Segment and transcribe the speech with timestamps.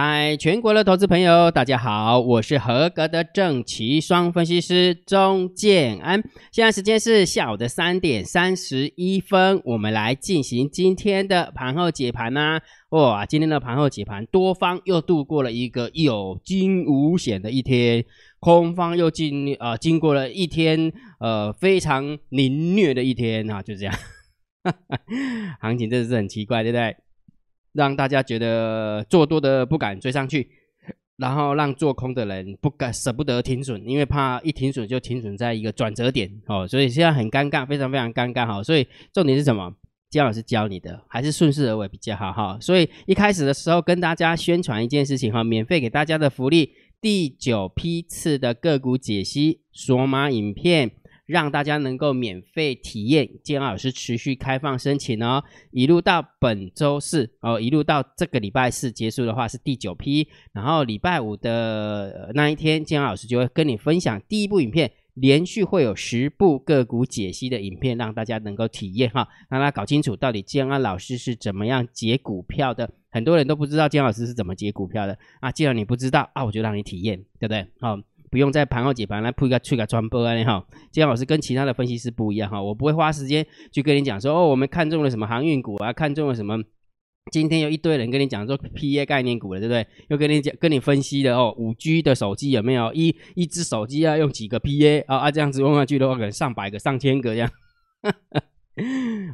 [0.00, 6.22] 嗨，全国的投资朋友，大家好，我是合格的正奇双分析师钟建安。
[6.52, 12.60] 现在时间是下午的三点三十一分，我们来进行今天的盘后解盘呐。
[12.90, 18.04] 哇，今天的盘后解盘，多方又度过了一个有惊无险的一天，
[18.38, 23.92] 空方又经呃经过了一天呃非常凌虐的一天啊，就这样，
[25.60, 26.94] 行情真的是很奇怪，对不对？
[27.78, 30.48] 让大家觉得做多的不敢追上去，
[31.16, 38.60] 然后让做空的人不敢舍不得停损，因为怕一停损就停损在一个转折点哦，所以现在很尴尬，非常非常尴尬哈。
[38.64, 39.72] 所以重点是什么？
[40.10, 42.58] 姜老师教你的，还是顺势而为比较好哈。
[42.60, 50.90] 所以一开始的时候跟大家宣传一件事情哈，免费给大家的福利，第九批次的个股解析索马影片。
[51.28, 77.66] 让大家能够免费体验，建安老师持续开放申请哦，一路到本周四哦，一路到这个礼拜四结束的话是第九批，然后礼拜五的那一天，建安老师就会跟你分享第一部影片，连续会有十部个股解析的影片，让大家能够体验哈，让大家搞清楚到底建安老师是怎么样解股票的，很多人都不知道建安老师是怎么解股票的啊，既然你不知道啊，我就让你体验，对不对？
[77.80, 77.98] 好。
[78.30, 80.44] 不用在盘后解盘来铺一个、吹个传播啊！
[80.44, 86.56] 哈，金老师跟其他的分析师不一样哈，我不会花时间去跟你讲说哦，我们看中了什么航运股啊，看中了什么，
[87.30, 89.86] 今天有一堆人跟你讲说 P A 概念股了，对不对？
[90.08, 95.30] 又跟你讲、跟你分析的哦，五 G 的手机有没有一一只手机要用几个 P A 啊啊？
[95.30, 97.50] 这样子问下去的话，可能上百个、上千个这样。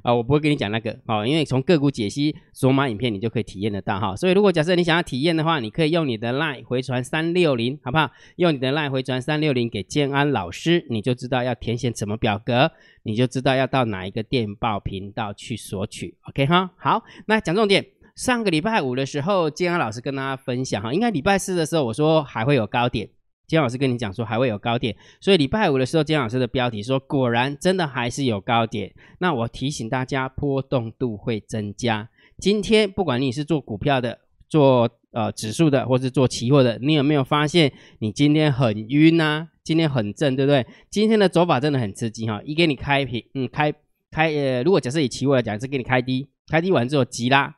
[0.03, 4.17] 啊， 我不会跟你讲那个哦，因为从个股解析索马影片你就可以体验得到哈。
[4.17, 8.11] 所以如果假设你想要体验的话，你可以用你的 line 回传三六零，好不好？
[8.37, 16.17] 用你的 line 回传三六零给建安老师，你就知道要填写什么表格，你就知道要到哪一个电报频道去索取。
[16.29, 17.87] OK 哈，好，那讲重点。
[18.15, 23.09] 上个礼拜五的时候，建安老师跟大家分享哈，应该礼拜四的时候我说还会有高点。
[23.47, 28.93] 金老师跟你讲说还会有高点，所以礼拜五的时候，金老师的标题说果然真的还是有高点。
[29.19, 32.09] 那我提醒大家，波动度会增加。
[32.39, 34.19] 今天不管你是做股票的、
[34.49, 39.49] 做呃指数的，或是做期货的，你有没有发现你今天很晕啊？
[39.63, 40.67] 今天很正，对不对？
[40.91, 42.43] 今天的走法真的很刺激哈！
[42.45, 43.73] 一给你开平，嗯，开
[44.11, 47.55] 开呃，如果假设以期货来讲，是给你开低，开低完之后急拉。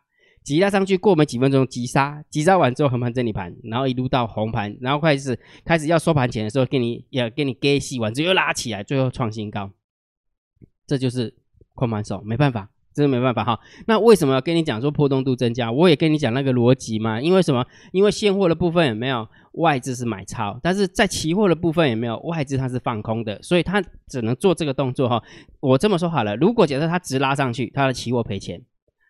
[0.46, 9.72] 急拉上去，过没几分钟急杀，急杀完之后横盘整理盘，然后一路到红盘，然后开始开始要收盘前的时候，给你要给你给洗完之后又拉起来，最后创新高，
[10.86, 11.34] 这就是
[11.74, 13.58] 控盘手，没办法，真的没办法哈。
[13.88, 15.72] 那为什么要跟你讲说波动度增加？
[15.72, 17.66] 我也跟你讲那个逻辑嘛，因为什么？
[17.90, 25.20] 因为现货的部分也没有外资是买超，但是在期货的部分也没有外资它是放空的，所以它只能做这个动作哈。
[25.58, 28.62] 我这么说好了，如果假设它直拉上去，它的期货赔钱。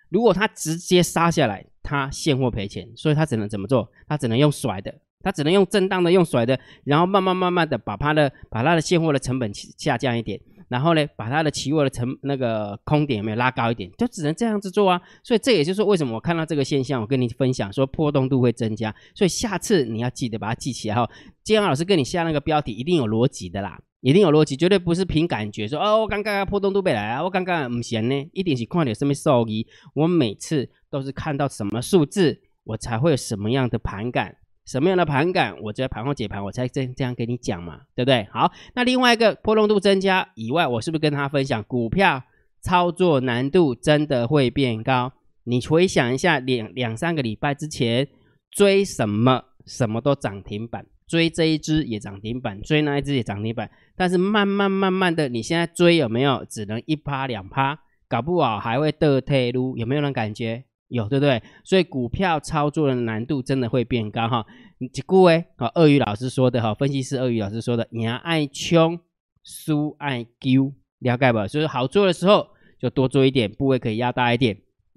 [0.09, 3.91] 如果他直接杀下来，他现货赔钱，所以他只能怎么做？
[4.09, 15.01] 他只能用甩的，他只能用震荡的，用甩的，然后慢慢慢慢的把他的把他的现货的成本下降一点，然后呢，把它的期货的成那个空点有没有拉高一点，就只能这样子做啊。
[15.23, 21.09] 所以这也就是，为什么我看到这个现象，我跟你分享说波动度会增加，所以下次你要记得把它记起来哈。
[21.45, 23.81] 金阳老师跟你下那个标题一定有逻辑的啦。
[24.03, 29.67] 一定有逻辑，绝对不是凭感觉说哦，我刚刚波动度被来啊，我刚刚唔行呢，一定是看到什么数据。
[29.95, 38.27] 我每次都是看到什么数字，我才会有什么样的盘感，什么样的盘感，我在盘后解盘，我才这这样跟你讲嘛，对不对？
[38.33, 42.23] 好，那另外一个波动度增加以外，我是不是跟他分享股票
[42.61, 45.13] 操作难度真的会变高？
[45.45, 48.09] 你回想一下两两三个礼拜之前
[48.51, 50.85] 追什么，什么都涨停板。
[51.07, 56.45] 追这一只也涨停板，追那一只也涨停板，但是慢慢慢慢的，你现在追有没有？
[56.51, 57.79] 只能一趴两趴，
[58.09, 60.65] 搞不好还会得退路，有没有人感觉？
[60.89, 61.43] 有，对不对？
[61.65, 64.47] 所以股票操作的难度真的会变高哈。
[64.93, 69.01] 几句诶，啊，鳄鱼老师说的哈，分析师鳄鱼老师说的，你要爱冲，
[69.43, 71.47] 输爱丢，了解吧？
[71.47, 72.49] 所以好做的时候
[72.79, 74.57] 就多做一点，部位可以压大一点。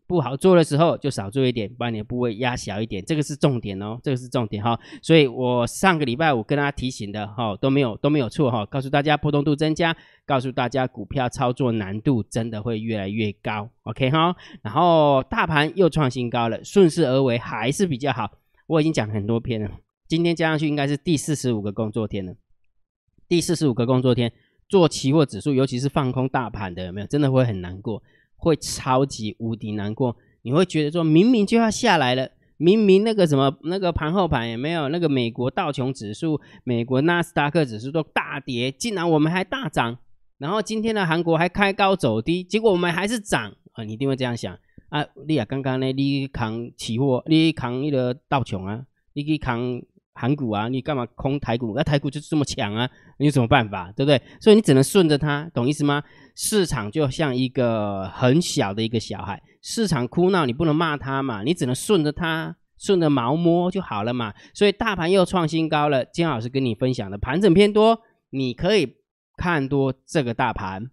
[0.10, 4.80] 不好做的时候就少做一点，把你的部位压小一点，这个是重点哦，这个是重点哈。
[5.04, 9.96] 所以我上个礼拜五跟大家提醒的哈都没有都没有错哈，告诉大家波动度增加，
[10.26, 14.36] 告诉大家股票操作难度真的会越来越高，OK 哈。
[14.64, 18.32] 然后大盘又创新高了，顺势而为还是比较好。
[18.66, 19.70] 我已经讲很多篇了，
[20.08, 22.34] 今天加上去应该是第四十五个工作天了，
[23.28, 24.34] 第四十五个工作天
[24.68, 27.06] 做期货指数，尤其是放空大盘的，有没有？
[27.06, 28.02] 真的会很难过。
[28.40, 39.98] 会超级无敌难过，你会觉得说明明就要下来了，明明那个什么那个盘后盘也没有，那个美国道琼指数、美国纳斯达克指数都大跌，竟然我们还大涨，
[40.38, 43.84] 然后今天的韩国还开高走低，结果我们还是涨啊！
[43.84, 44.58] 你一定会这样想，
[44.88, 49.82] 啊，你啊刚刚呢，你扛期货，你扛那个道琼啊，你去扛
[50.20, 51.74] 韩股啊，你干嘛空台股？
[51.74, 54.22] 那台股就是这么强啊，你有什么办法，对不对？
[54.42, 56.04] 所以你只能顺着它，懂意思吗？
[56.36, 64.34] 市场就像一个很小的一个小孩，市场哭闹，你不能骂他嘛，你只能顺着他，顺着毛摸就好了嘛。
[64.54, 68.02] 所以大盘又创新高了，金老师跟你分享的盘整偏多，
[68.32, 68.98] 你可以
[69.38, 70.92] 看多这个大盘。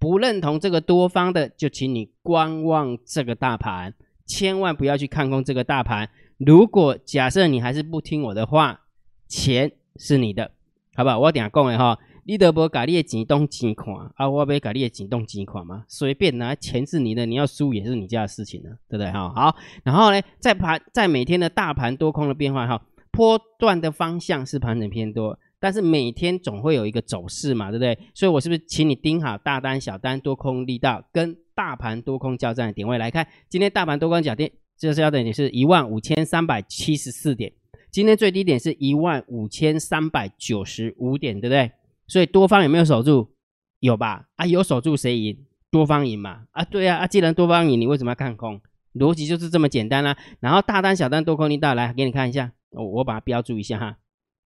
[0.00, 3.94] 不认同这个多方的，就请你观望这个大盘，
[4.26, 6.10] 千万不要去看空这个大盘。
[6.38, 8.82] 如果假设你还是不听我的话，
[9.28, 10.50] 钱是你的，
[10.94, 11.18] 好不好？
[11.18, 19.32] 我等下讲的哈，你得不把你的钱动钱看啊，我要把你的钱动钱看嘛，随便拿，钱是你的，你要输也是你家的事情呢，对不对哈？
[19.34, 25.38] 好，然后呢，在盘在每天的大盘多空的变化哈，波段的方向是盘整偏多。
[25.60, 27.98] 但是每天总会有一个走势嘛，对不对？
[28.12, 33.26] 所以我是不是请你盯好大单、小单、多空力道跟大盘多空交战的点位来看？
[33.48, 37.52] 今天大盘多空交点，这是要等于是一万五千三百七十四点，
[37.90, 41.72] 今天最低点是一万五千三百九十五点，对不对？
[42.06, 43.34] 所以多方有没有守住？
[43.80, 44.28] 有吧？
[44.36, 45.46] 啊，有守住谁赢？
[45.70, 46.46] 多方赢嘛？
[46.52, 48.60] 啊，对啊，啊，既然多方赢，你为什么要看空？
[48.94, 50.16] 逻辑就是这么简单啦。
[50.40, 53.98] 然后大单、小单、多空力道来给你看一下，我我把它标注一下哈。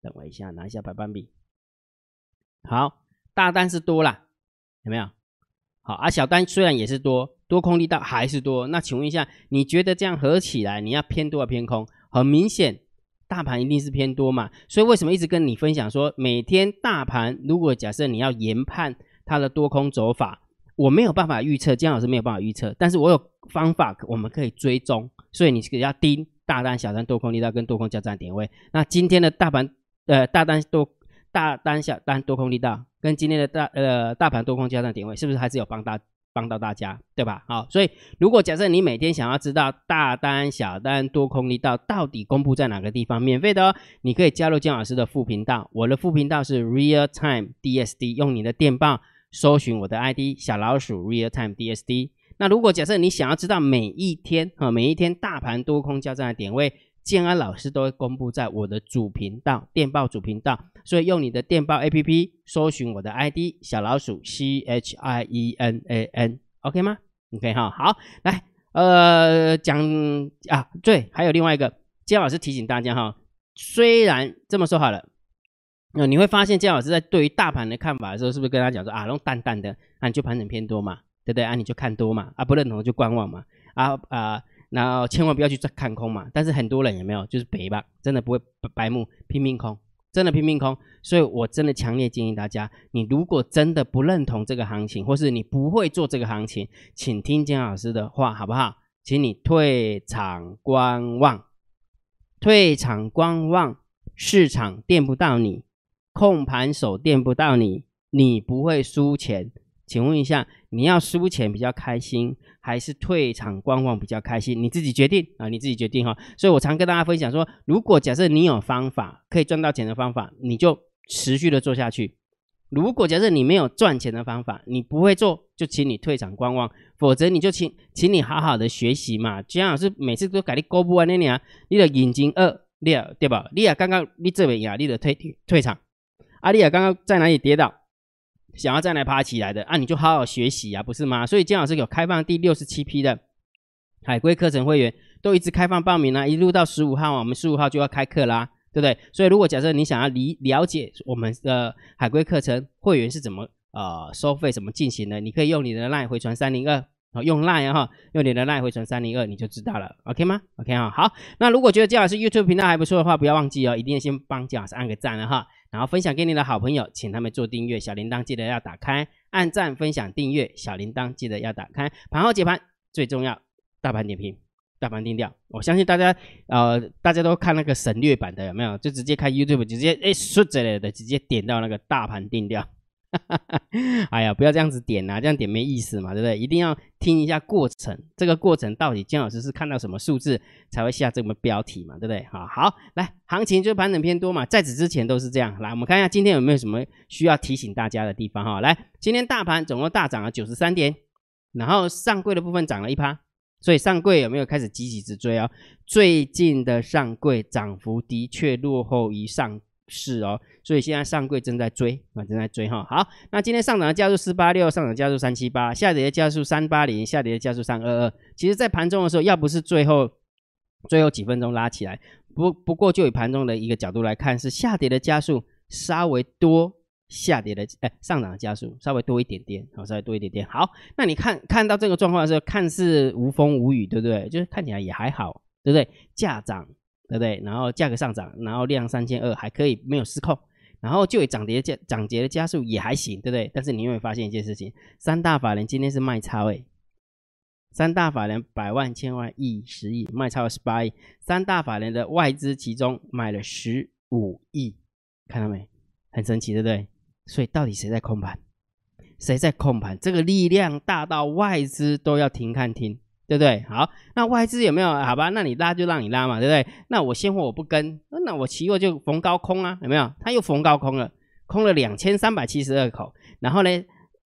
[0.02, 1.30] 等我一下，拿一下百万币。
[2.64, 4.26] 好，大单是多啦，
[4.84, 5.10] 有没有？
[5.82, 8.68] 好啊，小单虽然也是多，多空力道还是多。
[8.68, 11.88] 那请问一下，你觉得这样合起来，你要偏多还是偏空？
[12.10, 12.80] 很明显，
[13.28, 14.50] 大盘一定是偏多嘛。
[14.68, 18.96] 所以为什么一直跟你分享说，每天大盘如果假设你要研判
[19.26, 20.42] 它的多空走法，
[20.76, 25.10] 我没有办法预测，姜老师没有办法预测，但是我有方法，我们可以追踪。
[25.32, 28.50] 所以你是要盯大单、小单、多空力道跟多空交战点位。
[28.72, 29.70] 那今天的大盘。
[30.08, 30.88] 呃，大单多，
[31.32, 36.00] 大单小单多空力道，跟今天的大呃大盘多空交战点位，是不是还是有帮大
[36.36, 37.46] 帮到大家，对吧？
[37.48, 37.90] 好，所以
[38.20, 49.00] 如果假设你每天想要知道大单小单多空力道到底公布在哪个地方，免费的哦，你可以加入姜老师的副频道，我的副频道是 Real Time DSD，用你的电报
[49.32, 52.10] 搜寻我的 ID 小老鼠 Real Time DSD。
[52.38, 56.74] 那如果假设你想要知道每一天啊每一天大盘多空交战的点位。
[57.06, 66.98] 建安老师都会公布在我的主频道电报主频道，所以用你的电报 A P P 搜寻我的 I D 小老鼠 C H I E N A N，OK 吗
[67.32, 68.42] ？OK 哈，好，来，
[68.72, 69.78] 呃，讲
[70.50, 71.72] 啊，对，还有另外一个，
[72.06, 73.16] 建安老师提醒大家哈，
[73.54, 75.08] 虽然这么说好了，
[75.94, 79.70] 那你会发现建安老师在对于大盘的看法的时候，是不是跟他讲说啊，弄淡淡的，
[80.00, 81.44] 啊，你就盘整偏多嘛，对不对？
[81.44, 84.44] 啊，你就看多嘛，啊，不认同就观望嘛，啊啊。
[84.76, 88.40] 然后千万不要去看空嘛，但是很多人有没有就是赔吧，真的不会
[88.74, 89.80] 白目拼命空，
[90.12, 98.76] 真的拼命空，所以我真的强烈建议大家，你如果真的不认同这个行情，或是你不会做这个行情，请听姜老师的话好不好？
[99.02, 101.46] 请你退场观望，
[102.42, 103.78] 退场观望，
[104.14, 105.64] 市场电不到你，
[106.12, 109.52] 控盘手电不到你，你不会输钱。
[109.86, 114.62] 请问一下，你要输钱比较开心，还是退场观望比较开心？
[114.62, 116.18] 你自己决定啊，你自己决定哈。
[116.38, 120.78] 所以我常跟大家分享说，如果假设你有方法可以赚到钱的方法，你就
[121.10, 122.16] 持续的做下去；
[122.70, 129.42] 如果假设你没有赚钱的方法，你不会做，就请你退场观望，否则你就请请你好好的学习嘛。
[129.44, 131.40] 姜老师每次都给你勾不完那里啊，
[131.70, 133.50] 你的眼睛二裂对吧？
[133.56, 135.18] 你啊刚刚你这边压力的退
[135.48, 135.78] 退场，
[136.42, 137.74] 阿丽亚刚刚在哪里跌倒？
[138.56, 141.26] 想要再来爬起来的啊，你就好好学习啊，不是吗？
[141.26, 143.20] 所以金老师有开放第六十七批的
[144.04, 148.98] 海龟课程会员，都一直开放报名啊，一路到十五号啊，我们十五号就要开课啦，对不对？
[149.12, 156.86] 所以如果假设你想要理了解我们的海龟课程会员是怎么呃收费怎么进行的，你可以用你的 line 回传三零二。
[157.16, 161.14] 好用 Line 哈，用你的 Line 回传三零二，你就知道了，OK 吗？OK 哈，好。
[161.40, 171.90] 那如果觉得姜老师 YouTube 频道还不错的话，不要忘记哦，一定要先帮姜老师按个赞了哈，然后分享给你的好朋友，请他们做订阅，小铃铛记得要打开，按赞、分享、订阅，小铃铛记得要打开。
[172.12, 172.60] 盘后解盘
[172.92, 173.42] 最重要，
[173.80, 174.38] 大盘点评，
[174.78, 175.34] 大盘定调。
[175.48, 176.14] 我相信大家
[176.48, 178.78] 呃，大家都看那个省略版的有没有？
[178.80, 182.68] 就直接看 YouTube，直接哎顺着来的，直接点到那个大盘定调。
[184.12, 186.38] 哎呀，不要这样子点呐，这样点没意思嘛，对不对？
[186.38, 192.26] 一定要听一下过程，这个过程到底姜老师是看到什么数字才会下这么标题嘛，对不对？
[192.32, 195.60] 好好来，行情就盘整偏多嘛，在此之前都是这样。
[195.60, 198.62] 来，我们看一下今天有没有什么需要提醒大家的地方哈。
[198.62, 200.96] 来，今天大盘总共大涨了九十三点，
[201.54, 203.20] 然后上柜的部分涨了一趴，
[203.62, 205.50] 所以上柜有没有开始积极直追啊？
[205.86, 212.84] 最近的上柜涨幅的确落后于上是哦，所以现在上柜正在追啊，正在追哈。
[212.90, 218.14] 好，那今天上涨的加速四八六，上涨加速三七八，下跌的加速三八零，下跌的加速三二二。
[218.36, 220.12] 其实，在盘中的时候，要不是最后
[220.90, 222.00] 最后几分钟拉起来，
[222.34, 226.74] 不不过就以盘中的一个角度来看，是下跌的加速稍微多，
[227.08, 230.48] 下跌的哎上涨的加速稍微多一点点，好，稍微多一点点。
[230.48, 234.28] 好，那你看看到这个状况的时候，看似无风无雨，对不对？
[234.30, 235.88] 就是看起来也还好，对不对？
[236.16, 236.68] 价涨。
[237.08, 237.42] 对不对？
[237.44, 240.38] 然后价格上涨，然后量三千二还可以没有失控，
[240.80, 243.50] 然后就涨跌加涨跌的加速也还行，对不对？
[243.54, 246.66] 但是你有没有发现一件事情，三大法人今天是卖超诶，
[247.72, 254.76] 三大法人百万千万亿十亿卖超了十八亿，三大法人的外资其中买了十五亿，
[255.28, 255.68] 看到没？
[256.10, 256.88] 很神奇，对不对？
[257.26, 258.40] 所以到底谁在控盘？
[259.20, 259.98] 谁在控盘？
[260.00, 263.00] 这个力量大到外资都要停看听。
[263.28, 263.66] 对不对？
[263.68, 264.88] 好，那外资有没有？
[264.88, 266.74] 好吧，那你拉就让你拉嘛，对不对？
[266.90, 270.12] 那我现货我不跟，那我期货就逢高空啊，有没有？
[270.20, 271.12] 他又逢高空了，
[271.48, 273.70] 空了两千三百七十二口，然后呢，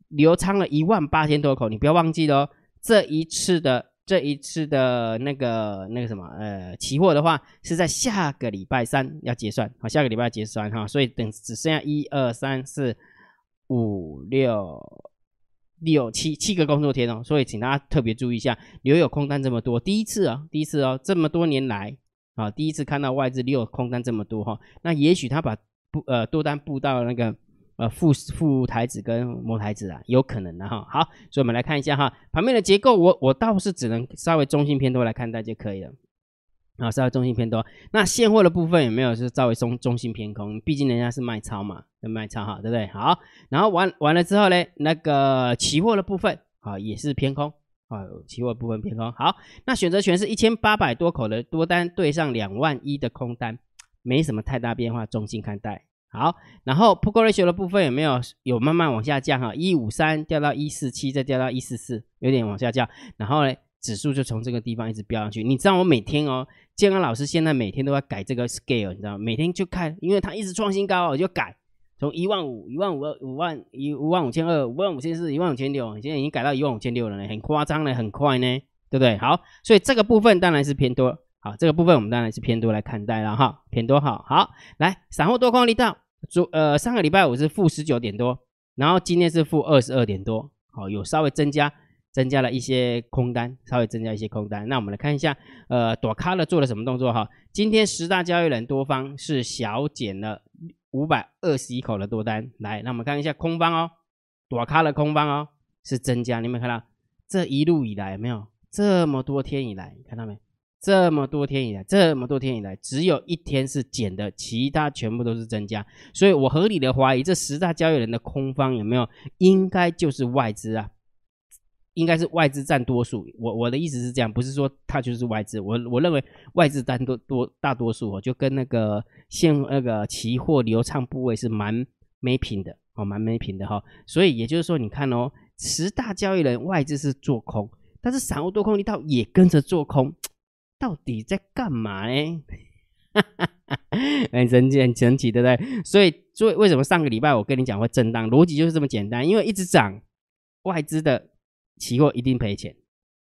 [0.10, 1.70] 流仓了一万八千多口。
[1.70, 2.50] 你不要忘记了，
[2.82, 12.98] 这一次的这一次的那个那个什么呃，期货的话是在下个礼拜三要结算，好，下个礼拜结算哈，所以等只剩下一二三四
[13.68, 14.78] 五六。
[15.82, 21.96] 六七七个工作天哦，所以请大家特别注意一下，留有空单这么多，第一次啊，第一次哦，这么多年来
[22.36, 25.58] 啊，第一次看到外资留有空单这么多哈，那也许他把
[25.92, 27.36] 布呃多单布到那个
[27.78, 30.86] 呃副副台子跟模台子啊，有可能的哈。
[30.90, 31.00] 好，
[31.32, 35.92] 所以我们来看一下哈，旁边的结构，我我倒是只能稍微中性偏多来看待就可以了。
[36.80, 37.66] 啊，稍微中性偏多。
[37.92, 40.60] 那现货的部分有没有是稍微中中性偏空？
[40.62, 42.88] 毕竟人家是卖超嘛，卖超哈，对不对？
[42.88, 43.20] 好，
[43.50, 47.54] 然后完完了之后呢，那个期货的部分啊也是偏空
[47.88, 49.12] 啊，期货部分偏空。
[49.12, 53.60] 好，那选择权是一千八百多口的多单对上两万一的空单，
[54.02, 55.86] 没什么太大变化，中性看待。
[56.12, 59.54] 好，然后 put ratio 的部分有没有有慢慢往下降哈？
[59.54, 62.90] 一五三掉到一四七，再掉到一四四，有点往下降。
[63.16, 65.44] 然后呢，指数就从这个地方一直飙上去。
[65.44, 66.48] 你知道我每天哦。
[66.76, 69.18] 健康老师现在每天都在改这个 scale，你知道吗？
[69.18, 71.54] 每天就看，因为他一直创新高，我就改，
[72.00, 78.60] 从一万五、一万五、五万一、五万五千二、五万五千四、一万五千六，现在已经改到一万五千六了呢，很夸张呢，很快呢，
[78.90, 79.18] 对不对？
[79.18, 85.98] 好，所以这个部分当然是偏多，好，这个部分我们当然是偏多来看待了哈，偏多好，好，来，散户多空力道，
[86.30, 88.40] 昨呃上个礼拜五是负十九点多，
[88.76, 91.74] 然后今天是负二十二点多，好，有稍微增加。
[92.12, 94.68] 增加了一些空单，稍微增加一些空单。
[94.68, 95.38] 那我们来看一下，
[95.68, 97.30] 呃，躲卡了做了什么动作哈？
[97.52, 100.42] 今天十大交易人多方是小减了
[100.92, 102.52] 五百二十一口的多单。
[102.60, 103.92] 来，那我们看一下空方哦，
[104.48, 105.50] 躲卡了空方哦
[105.84, 106.40] 是增加。
[106.40, 106.84] 你有没有看到
[107.28, 110.40] 这一路以来有没有这么多天以来看到没？
[110.82, 115.86] 这么多天以来，这么多天以来，只有一天是减的，其他全部都是增加。
[116.14, 119.08] 所以我合理的怀疑，这十大交易人的空方有没有
[119.40, 120.90] 应该就是外资啊？
[122.00, 131.86] 应该是外资占多数，我我的意思是这样，不是说它就是外资，我我认为外资占多多大多数哦，就跟那个现那个期货流畅部位是蛮
[132.22, 137.70] 没品的哦，蛮没品的哈，所以也就是说，你看哦，十大交易人外资是做空，
[138.02, 140.14] 但是散户多空一套也跟着做空，
[140.80, 142.42] 到底在干嘛呢？
[144.32, 145.84] 很神奇，很神奇，对不对？
[145.84, 148.30] 所以，所以为什么上个礼拜我跟你讲会震荡？
[148.30, 150.02] 逻辑就是这么简单，因为一直涨，
[150.64, 151.29] 外资的。
[151.80, 152.76] 期货一定赔钱，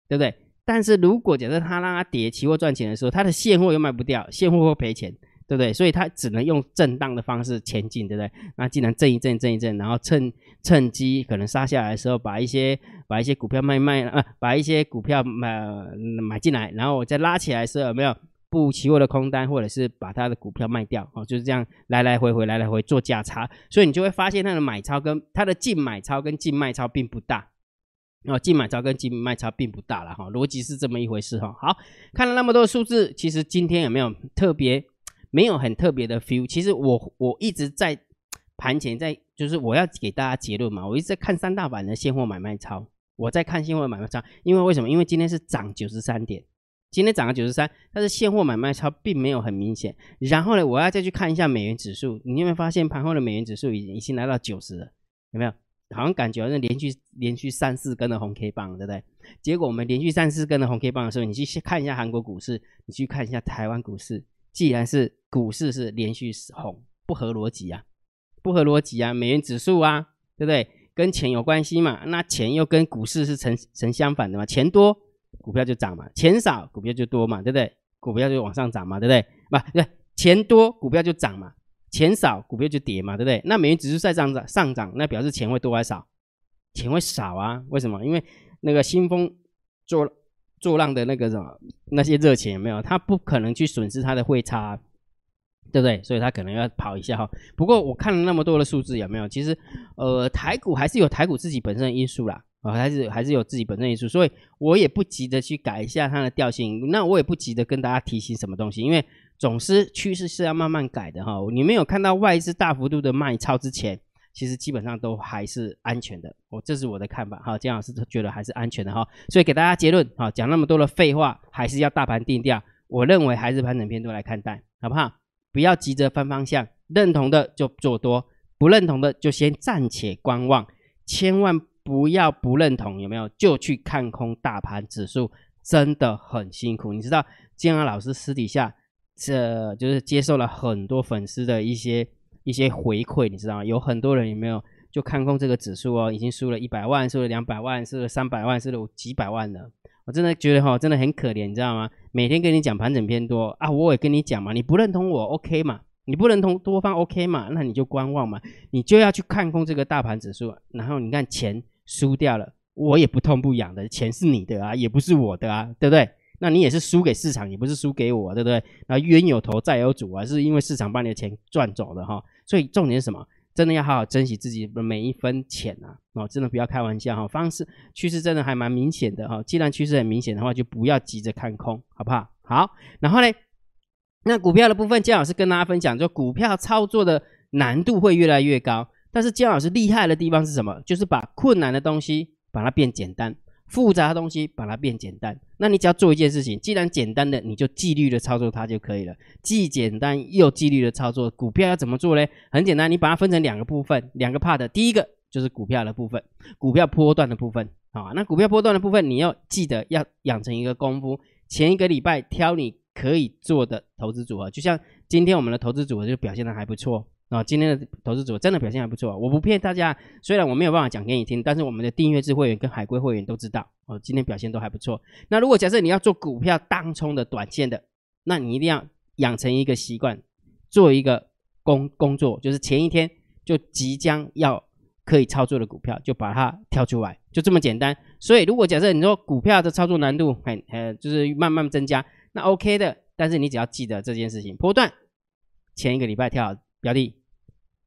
[0.08, 0.34] 对不对？
[0.68, 5.12] 但是如果假设他让它跌，期货赚钱的时候，他的现货又卖不掉，现货会赔钱，
[5.48, 5.72] 对不对？
[5.72, 8.32] 所以他只能用震荡的方式前进，对不对？
[8.58, 10.34] 那既然震一震，震一震，然后趁
[10.64, 15.62] 趁机可能杀下来的时候，把一些把一些股票卖卖啊，把一些股票买
[16.28, 18.18] 买进来，然后我再拉起来的时候，有没有
[18.50, 21.08] 布期货的空单，或者是把他的股票卖掉？
[21.14, 27.50] 哦，就是这样来来回回，来来回做价差，所以你就会发现他的买超跟他的净买超跟净卖超并不大。
[28.28, 31.54] 哦，净买超跟净卖超并不大了哈，逻辑是这么一回事哈。
[31.60, 31.78] 好，
[32.14, 34.84] 看了那么多数字，其实今天有没有特别
[35.30, 36.48] 没有很特别的 feel？
[36.48, 38.00] 其实我我一直在
[38.58, 44.90] 盘前在，就是我要给大家结论嘛，我一直在看三大板的现货买卖超，我在看现货买卖超，因为为什么？
[44.90, 46.44] 因为今天是涨九十三点，
[46.90, 49.96] 今天涨了九十三，但是现货买卖超并没有很明显。
[50.20, 54.92] 然后呢，我要再去看一下美元指数，你有没有发现盘后的美元指数已经已经来到九十了？
[55.32, 55.54] 有没有？
[55.94, 59.04] 好像感觉好像连续连续三四根的红 K 棒，对不对？
[59.42, 67.84] 结果我们连续三四根的红 K 棒的时候，你去看一下韩国股市，你去看一下台湾股市，既然是股市是连续红，不合逻辑啊，
[68.42, 69.14] 不合逻辑啊！
[69.14, 70.68] 美元指数啊，对不对？
[70.94, 72.04] 跟钱有关系嘛？
[72.06, 74.46] 那钱又跟股市是成成相反的嘛？
[74.46, 74.98] 钱多
[75.40, 77.72] 股票就涨嘛，钱少股票就多嘛，对不对？
[78.00, 79.26] 股票就往上涨嘛，对不对？
[79.50, 81.54] 不对，钱多股票就涨嘛。
[81.96, 83.42] 钱少，股票就跌嘛，对不对？
[83.46, 86.06] 那美元指数在上涨上涨，那表示钱会多还是少？
[86.74, 87.64] 钱会少啊？
[87.70, 88.04] 为什么？
[88.04, 88.22] 因为
[88.60, 89.34] 那个新风
[89.88, 90.12] 做
[90.60, 92.82] 做浪的那个什么那些热钱有没有？
[92.82, 94.78] 他不可能去损失他的汇差，
[95.72, 96.04] 对不对？
[96.04, 97.30] 所以他可能要跑一下哈。
[97.56, 99.26] 不过我看了那么多的数字有没有？
[99.30, 99.58] 其实
[99.96, 102.44] 呃台股还是有台股自己本身的因素啦。
[102.60, 109.06] 啊，还是还是有自己本身因素，所以我也不急着去改一下它的调性，那我也不急着跟大家提醒什么东西，因为
[109.38, 111.34] 总是趋势是要慢慢改的哈。
[111.52, 114.00] 你没有看到外资大幅度的卖超之前，
[114.34, 116.36] 其实基本上都还是安全的。
[116.50, 119.08] 我这是我的看法哈，姜老师觉得还是安全的哈。
[119.30, 122.62] 所以给大家结论哈，讲那么多的废话，还是要大盘定调。
[122.88, 125.12] 我认为还是盘整偏多来看待，好不好？
[125.52, 128.26] 不要急着分方向，认同的就做多，
[128.58, 130.68] 不认同的就先暂且观望，
[131.06, 131.62] 千万。
[131.86, 135.32] 不要不认同有没有就去看空大盘指数，
[135.64, 136.92] 真的很辛苦。
[136.92, 137.24] 你知道
[137.56, 138.74] 建安老师私底下
[139.16, 142.08] 这就是接受了很多粉丝的一些
[142.44, 143.66] 一些回馈，你知道吗？
[143.66, 149.72] 有很多人有没有就看空这个指数哦，已经输了一百万，输了两百万，输了三百万，输了几百万了。
[150.06, 151.90] 我真的觉得哈，真的很可怜，你知道吗？
[152.12, 155.82] 每天跟你讲盘整偏多啊，我也跟你讲嘛，你不认同我 OK 嘛？
[156.06, 157.50] 你不认同多方 OK 嘛？
[157.52, 158.42] 那你就观望嘛，
[158.72, 161.64] 你就要去看空这个大盘指数，然后你看钱。
[161.88, 166.10] 输掉了，我也不痛不痒的，钱是你的啊，也不是我的啊，对不对？
[166.40, 168.64] 那你也是输给市场，也不是输给我，对不对？
[168.88, 172.24] 那冤有头债有主啊，是因为市场把你的钱赚走了哈。
[172.46, 173.28] 所以重点是什么？
[173.54, 175.96] 真的要好好珍惜自己的每一分钱啊！
[176.12, 177.26] 哦，真的不要开玩笑哈。
[177.26, 179.42] 方式趋势真的还蛮明显的哈。
[179.44, 182.30] 既然趋势很明显的话，就不要急着看空，好不好？
[182.42, 183.28] 好，然后呢，
[184.26, 188.86] 那股票的部分，姜老师跟大家分享，就股票操作的难度会越来越高。
[189.10, 190.82] 但是姜老师厉害的地方是什么？
[190.86, 193.34] 就是把困难的东西把它变简单，
[193.68, 195.38] 复杂的东西把它变简单。
[195.58, 199.14] 那你只要做一件事情，既然简单的，你就纪律的操作它就可以了。
[199.42, 202.26] 既简单又纪律的操作，股票要怎么做呢？
[202.52, 204.68] 很简单，你把它分成两个部分，两个 part。
[204.70, 206.24] 第一个就是股票的部分，
[206.58, 208.12] 股票波段的部分啊。
[208.14, 217.08] 那股票波段的部分，你要记得要养成一个功夫，前一个礼拜挑你可以做的投资组合，就像今天我们的投资组合就表现的还不错。
[217.30, 225.02] 啊，今天的投资组真的表现还不错，我不骗大家，虽然我没有办法讲给你听，但是我们的订阅制会员跟海归会员都知道，哦，今天表现都还不错。
[225.30, 227.84] 那如果假设你要做股票当冲的短线的，
[228.26, 228.86] 那你一定要
[229.16, 230.22] 养成一个习惯，
[230.70, 231.28] 做一个
[231.64, 233.10] 工工作，就是前一天
[233.44, 234.64] 就即将要
[235.04, 237.98] 可以操作的股票，就把它挑出来，就这么简单。
[238.20, 244.94] 所以如果假设你说股票的操作难度很呃，就是慢慢增加，那 OK 的，但是你只要记得这件事情，波段
[245.74, 246.56] 前一个礼拜跳。
[246.86, 247.16] 标的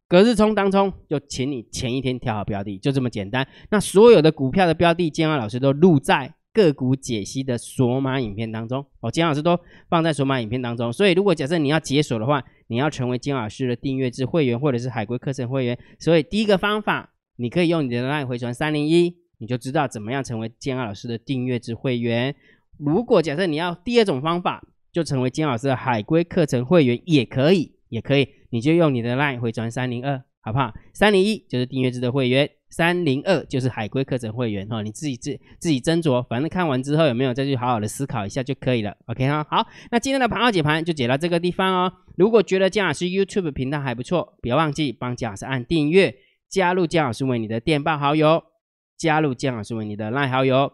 [0.09, 3.47] 隔日冲当冲，就请你前一天挑好标的，就这么简单。
[3.71, 9.09] 那所有的股票的标的，建安老师都录在个股解析的索马影片当中哦。
[9.09, 9.57] 建安老师都
[9.89, 15.79] 放在索马影片当中，所以如果假设你要解锁的话，你要成为金老师的订阅制会员或者是海龟课程会员。
[16.01, 22.35] 所以第一个方法，你可以用你的 LINE 回传三零一，你就知道怎么样成为建安老师的订阅制会员。
[22.79, 28.27] 如果假设你要第二种方法，就成为金老师的海龟课程会员也可以，也可以。
[28.51, 30.73] 你就用你的 LINE 回传三零二，好不好？
[30.93, 34.83] 三零一就是订阅制的会员，三零二就是海龟课程会员哈。
[34.83, 38.97] 你自己自自己斟酌，反正看完之后有没有再去好好的思考一下就可以了。
[39.07, 41.93] OK 哈，好，那今天的盘号解盘就解到这个地方哦。
[42.17, 46.15] 如果觉得姜老师 YouTube 频道还不错，别忘记帮姜老师按订阅，
[46.49, 48.43] 加入姜老师为你的电报好友，
[48.97, 50.73] 加入姜老师为你的 LINE 好友，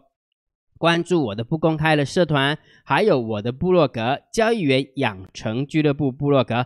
[0.77, 6.65] 关注我的不公开的社团，还有我的部落格交易员养成俱乐部部落格。